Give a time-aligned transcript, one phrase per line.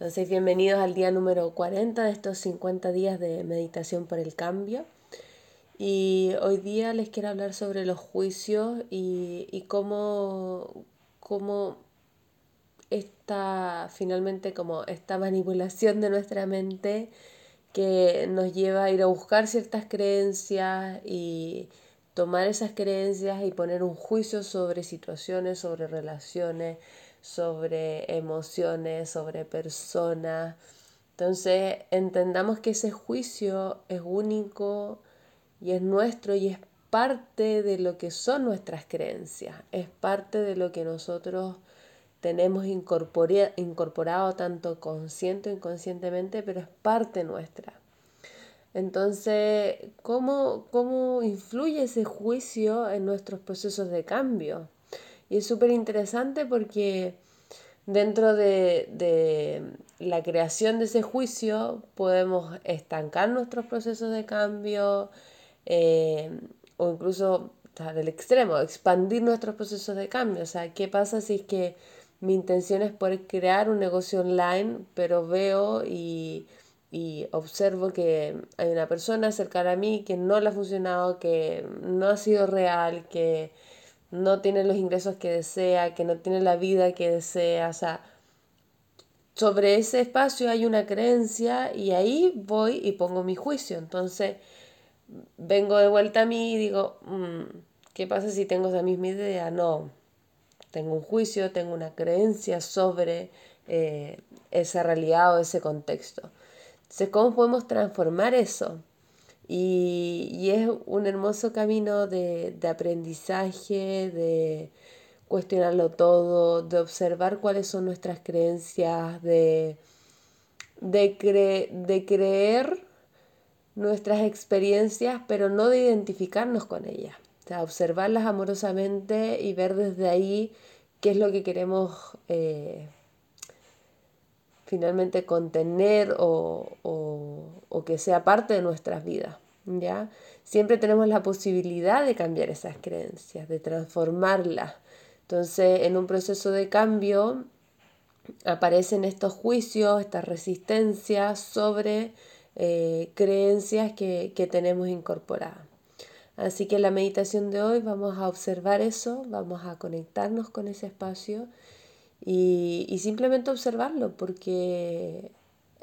[0.00, 4.86] Entonces, bienvenidos al día número 40 de estos 50 días de meditación por el cambio.
[5.76, 10.86] Y hoy día les quiero hablar sobre los juicios y, cómo,
[11.20, 11.76] cómo
[12.88, 17.10] esta, finalmente, como esta manipulación de nuestra mente
[17.74, 21.68] que nos lleva a ir a buscar ciertas creencias y
[22.20, 26.76] tomar esas creencias y poner un juicio sobre situaciones, sobre relaciones,
[27.22, 30.54] sobre emociones, sobre personas.
[31.12, 34.98] Entonces entendamos que ese juicio es único
[35.62, 36.58] y es nuestro y es
[36.90, 41.56] parte de lo que son nuestras creencias, es parte de lo que nosotros
[42.20, 47.79] tenemos incorporado tanto consciente o inconscientemente, pero es parte nuestra.
[48.74, 54.68] Entonces, ¿cómo, ¿cómo influye ese juicio en nuestros procesos de cambio?
[55.28, 57.14] Y es súper interesante porque
[57.86, 59.62] dentro de,
[59.98, 65.10] la creación de ese juicio podemos estancar nuestros procesos de cambio
[65.66, 66.30] eh,
[66.76, 70.42] o incluso estar el extremo, expandir nuestros procesos de cambio.
[70.42, 71.76] O sea, ¿qué pasa si es que
[72.20, 76.46] mi intención es poder crear un negocio online, pero veo y,
[76.90, 81.66] y observo que hay una persona cercana a mí que no le ha funcionado, que
[81.82, 83.52] no ha sido real, que
[84.10, 88.00] no tiene los ingresos que desea, que no tiene la vida que desea, o sea,
[89.34, 93.78] sobre ese espacio hay una creencia y ahí voy y pongo mi juicio.
[93.78, 94.36] Entonces,
[95.38, 97.44] vengo de vuelta a mí y digo, mm,
[97.94, 99.50] ¿qué pasa si tengo esa misma idea?
[99.50, 99.90] No,
[100.70, 103.30] tengo un juicio, tengo una creencia sobre
[103.68, 104.18] eh,
[104.50, 106.30] esa realidad o ese contexto.
[107.10, 108.82] ¿Cómo podemos transformar eso?
[109.48, 114.70] Y, es un hermoso camino de, aprendizaje, de
[115.28, 119.76] cuestionarlo todo, de observar cuáles son nuestras creencias, de,
[120.80, 122.84] de, de creer
[123.74, 127.16] nuestras experiencias, pero no de identificarnos con ellas.
[127.44, 130.52] O sea, observarlas amorosamente y ver desde ahí
[131.00, 132.88] qué es lo que queremos eh,
[134.70, 139.36] finalmente contener o, o, que sea parte de nuestras vidas.
[139.66, 140.10] ¿ya?
[140.44, 144.74] Siempre tenemos la posibilidad de cambiar esas creencias, de transformarlas.
[145.22, 147.46] Entonces, en un proceso de cambio
[148.44, 152.12] aparecen estos juicios, estas resistencias sobre
[152.54, 155.66] eh, creencias que, que tenemos incorporadas.
[156.36, 160.68] Así que en la meditación de hoy vamos a observar eso, vamos a conectarnos con
[160.68, 161.48] ese espacio
[162.24, 165.30] y, simplemente observarlo, porque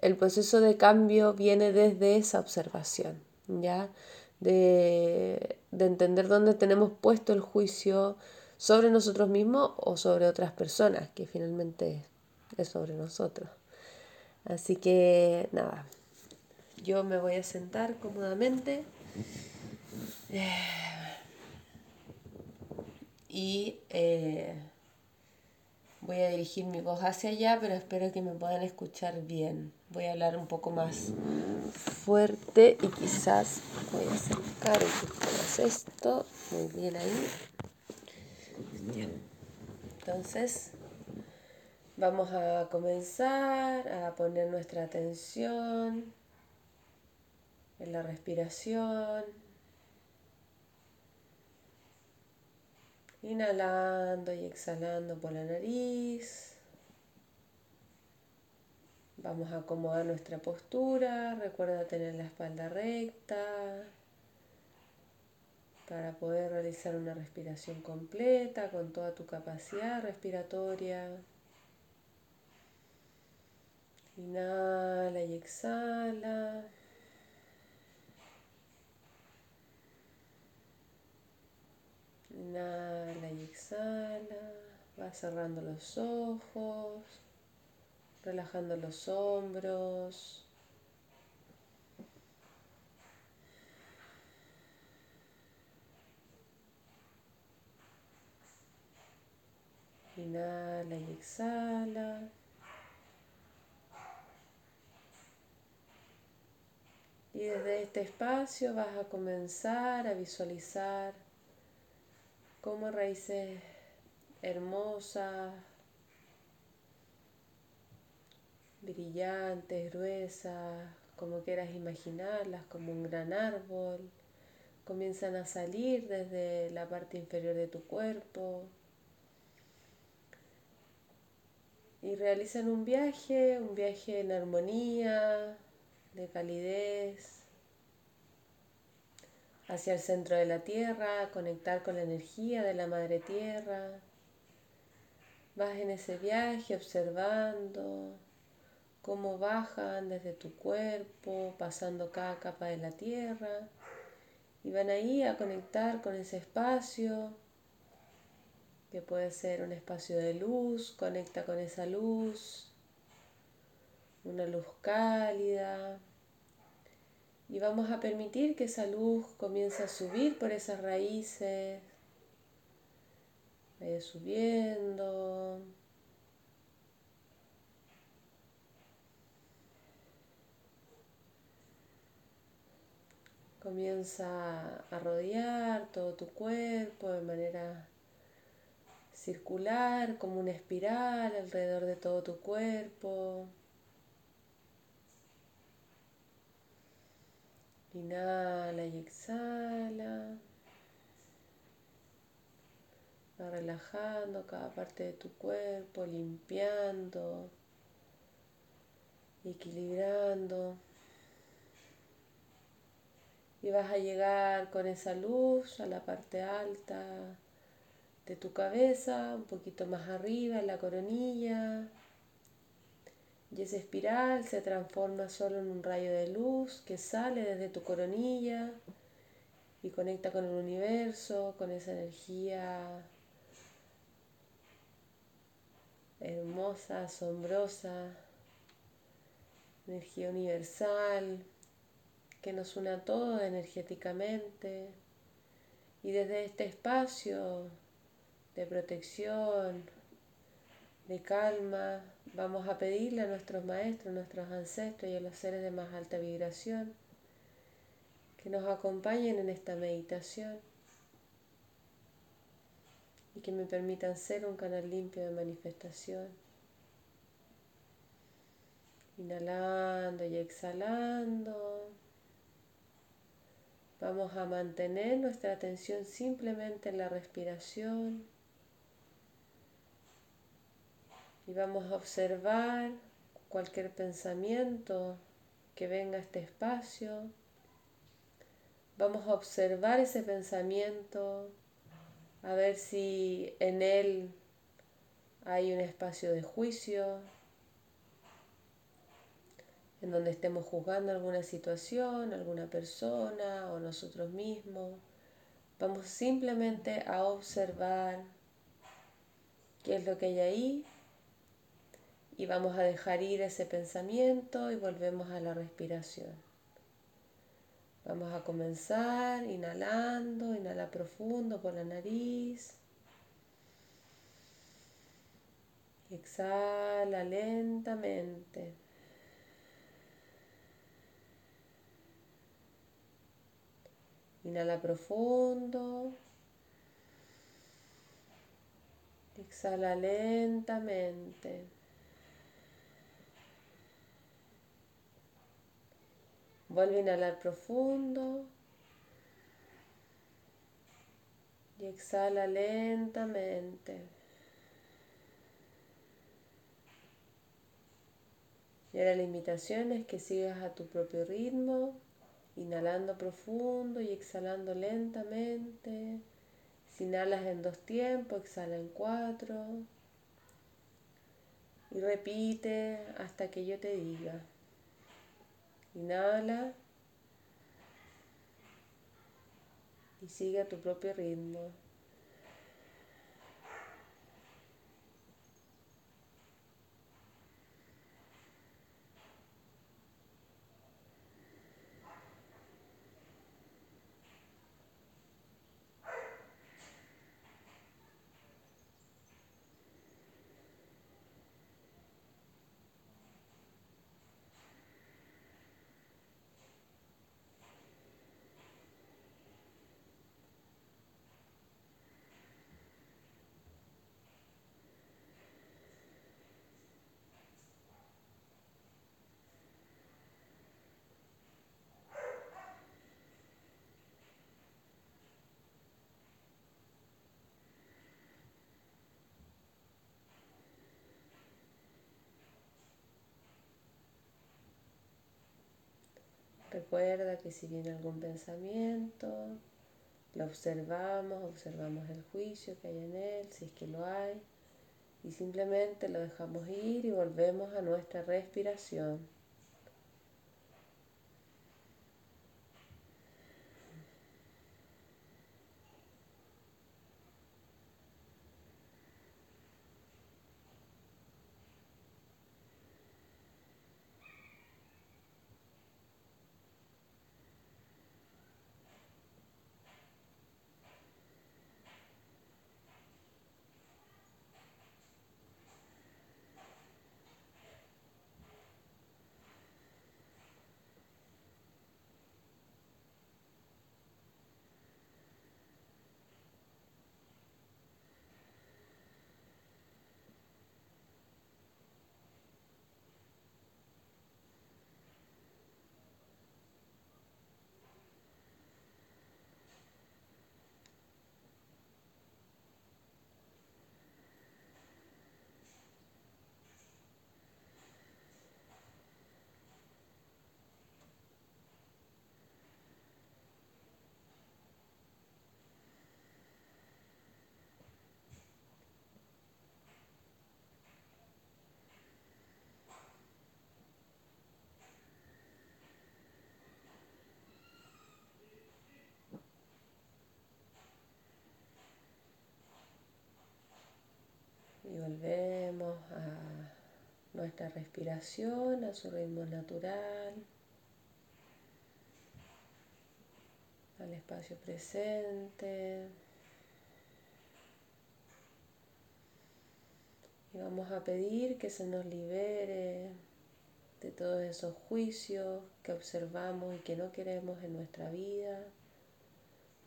[0.01, 3.89] el proceso de cambio viene desde esa observación, ¿ya?
[4.39, 8.17] De, entender dónde tenemos puesto el juicio
[8.57, 12.05] sobre nosotros mismos o sobre otras personas, que finalmente
[12.57, 13.49] es sobre nosotros.
[14.45, 15.85] Así que nada,
[16.83, 18.85] yo me voy a sentar cómodamente.
[23.29, 24.55] Y eh,
[26.07, 29.73] Voy a dirigir mi voz hacia allá, pero espero que me puedan escuchar bien.
[29.89, 31.11] Voy a hablar un poco más
[32.05, 33.59] fuerte y quizás
[33.91, 36.25] voy a acercar un poco más esto.
[36.51, 37.27] Muy bien ahí.
[39.99, 40.71] Entonces,
[41.97, 46.05] vamos a comenzar a poner nuestra atención
[47.79, 49.25] en la respiración.
[53.27, 56.53] Inhalando y exhalando por la nariz.
[59.17, 61.35] Vamos a acomodar nuestra postura.
[61.35, 63.35] Recuerda tener la espalda recta
[65.89, 71.09] para poder realizar una respiración completa con toda tu capacidad respiratoria.
[74.17, 76.63] Inhala y exhala.
[82.31, 84.53] Inhala y exhala.
[85.13, 87.01] Cerrando los ojos,
[88.23, 90.43] relajando los hombros.
[100.17, 102.21] Inhala y exhala.
[107.33, 111.13] Y desde este espacio vas a comenzar a visualizar
[112.61, 113.61] como raíces
[114.41, 115.53] hermosas,
[118.81, 124.09] brillantes, gruesas, como quieras imaginarlas, como un gran árbol,
[124.85, 128.65] comienzan a salir desde la parte inferior de tu cuerpo.
[132.01, 135.57] y realizan un viaje, un viaje en armonía,
[136.13, 137.41] de calidez,
[139.67, 143.99] hacia el centro de la Tierra, conectar con la energía de la Madre Tierra.
[145.57, 148.15] Vas en ese viaje observando
[149.01, 153.67] cómo bajan desde tu cuerpo, pasando cada capa de la Tierra,
[154.63, 157.33] y van ahí a conectar con ese espacio
[158.91, 162.71] que puede ser un espacio de luz, conecta con esa luz,
[164.25, 165.97] una luz cálida.
[167.49, 171.81] Y vamos a permitir que esa luz comience a subir por esas raíces,
[173.79, 175.61] vaya subiendo.
[183.61, 187.87] Comienza a rodear todo tu cuerpo de manera
[189.13, 193.47] circular como una espiral alrededor de todo tu cuerpo.
[197.93, 200.37] Inhala y exhala.
[203.39, 207.49] Va relajando cada parte de tu cuerpo, limpiando,
[209.45, 210.75] equilibrando.
[213.61, 217.37] Y vas a llegar con esa luz a la parte alta
[218.25, 221.87] de tu cabeza, un poquito más arriba, en la coronilla.
[223.51, 227.83] Y esa espiral se transforma solo en un rayo de luz que sale desde tu
[227.83, 228.71] coronilla
[229.83, 233.05] y conecta con el universo, con esa energía
[236.19, 238.11] hermosa, asombrosa,
[239.87, 241.43] energía universal
[242.41, 244.87] que nos une a todos energéticamente.
[246.03, 247.69] Y desde este espacio
[248.55, 249.83] de protección,
[251.07, 252.01] de calma,
[252.33, 256.17] vamos a pedirle a nuestros maestros, nuestros ancestros y a los seres de más alta
[256.17, 256.93] vibración
[258.41, 260.59] que nos acompañen en esta meditación
[263.37, 266.27] y que me permitan ser un canal limpio de manifestación.
[269.17, 271.91] Inhalando y exhalando.
[274.01, 278.23] Vamos a mantener nuestra atención simplemente en la respiración
[281.45, 282.91] y vamos a observar
[283.49, 285.15] cualquier pensamiento
[285.75, 287.29] que venga a este espacio.
[288.97, 291.51] Vamos a observar ese pensamiento,
[292.47, 294.33] a ver si en él
[295.43, 297.19] hay un espacio de juicio,
[300.01, 304.93] en donde estemos juzgando alguna situación, alguna persona o nosotros mismos.
[305.77, 308.23] Vamos simplemente a observar
[309.83, 310.85] qué es lo que hay ahí
[312.37, 316.46] y vamos a dejar ir ese pensamiento y volvemos a la respiración.
[318.07, 322.73] Vamos a comenzar inhalando, inhala profundo por la nariz.
[326.09, 328.73] Exhala lentamente.
[334.45, 336.15] Inhala profundo.
[339.37, 341.76] Exhala lentamente.
[346.77, 348.45] Vuelve a inhalar profundo.
[351.79, 354.03] Y exhala lentamente.
[358.93, 361.95] Y ahora la invitación es que sigas a tu propio ritmo,
[362.55, 366.19] inhalando profundo y exhalando lentamente.
[366.91, 369.55] Si inhalas en dos tiempos, exhala en cuatro.
[371.89, 374.43] Y repite hasta que yo te diga.
[375.97, 376.73] Inhala
[380.21, 381.71] y sigue a tu propio ritmo.
[436.77, 439.27] Recuerda que si viene algún pensamiento,
[440.35, 444.39] lo observamos, observamos el juicio que hay en él, si es que lo hay,
[445.23, 449.19] y simplemente lo dejamos ir y volvemos a nuestra respiración.
[534.89, 536.73] Y volvemos a
[537.33, 540.33] nuestra respiración, a su ritmo natural,
[543.99, 546.07] al espacio presente.
[550.53, 553.11] Y vamos a pedir que se nos libere
[554.01, 558.59] de todos esos juicios que observamos y que no queremos en nuestra vida.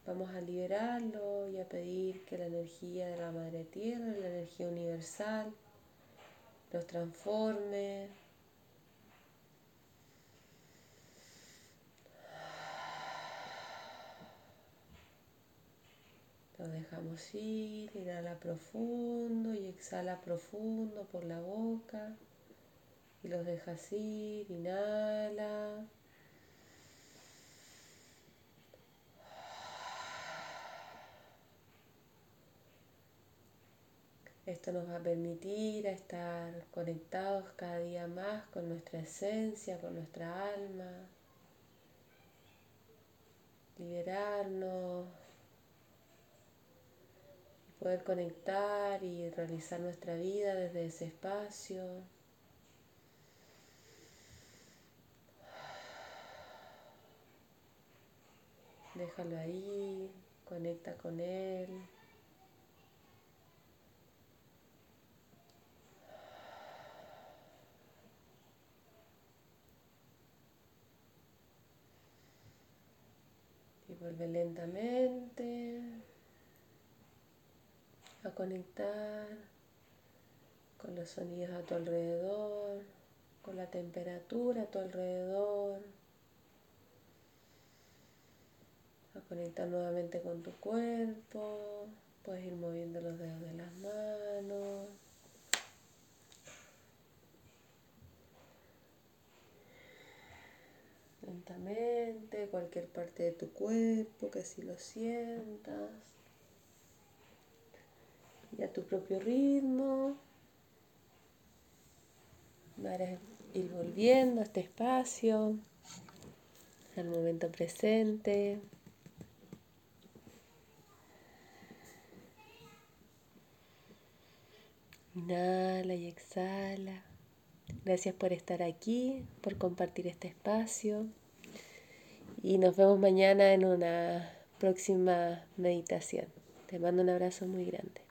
[0.07, 4.67] Vamos a liberarlo y a pedir que la energía de la Madre Tierra, la energía
[4.69, 5.53] universal,
[6.73, 8.09] los transforme.
[16.59, 22.17] Lo dejamos ir, inhala profundo y exhala profundo por la boca.
[23.23, 25.87] Y los dejas ir, inhala.
[34.51, 40.49] Esto nos va a permitir estar conectados cada día más con nuestra esencia, con nuestra
[40.49, 41.07] alma,
[43.79, 45.07] liberarnos,
[47.79, 51.85] poder conectar y realizar nuestra vida desde ese espacio.
[58.97, 60.11] Déjalo ahí,
[60.45, 61.69] conecta con él.
[74.11, 75.83] Vuelve lentamente
[78.25, 79.25] a conectar
[80.79, 82.83] con los sonidos a tu alrededor,
[83.41, 85.83] con la temperatura a tu alrededor,
[89.15, 91.87] a conectar nuevamente con tu cuerpo,
[92.25, 94.89] puedes ir moviendo los dedos de las manos.
[101.31, 105.91] Lentamente cualquier parte de tu cuerpo, que así lo sientas.
[108.59, 110.17] Y a tu propio ritmo.
[112.77, 113.19] Vas a
[113.55, 115.57] ir volviendo a este espacio,
[116.97, 118.61] al momento presente.
[125.15, 127.05] Inhala y exhala.
[127.85, 131.07] Gracias por estar aquí, por compartir este espacio
[132.43, 136.27] y nos vemos mañana en una próxima meditación.
[136.67, 138.10] Te mando un abrazo muy grande.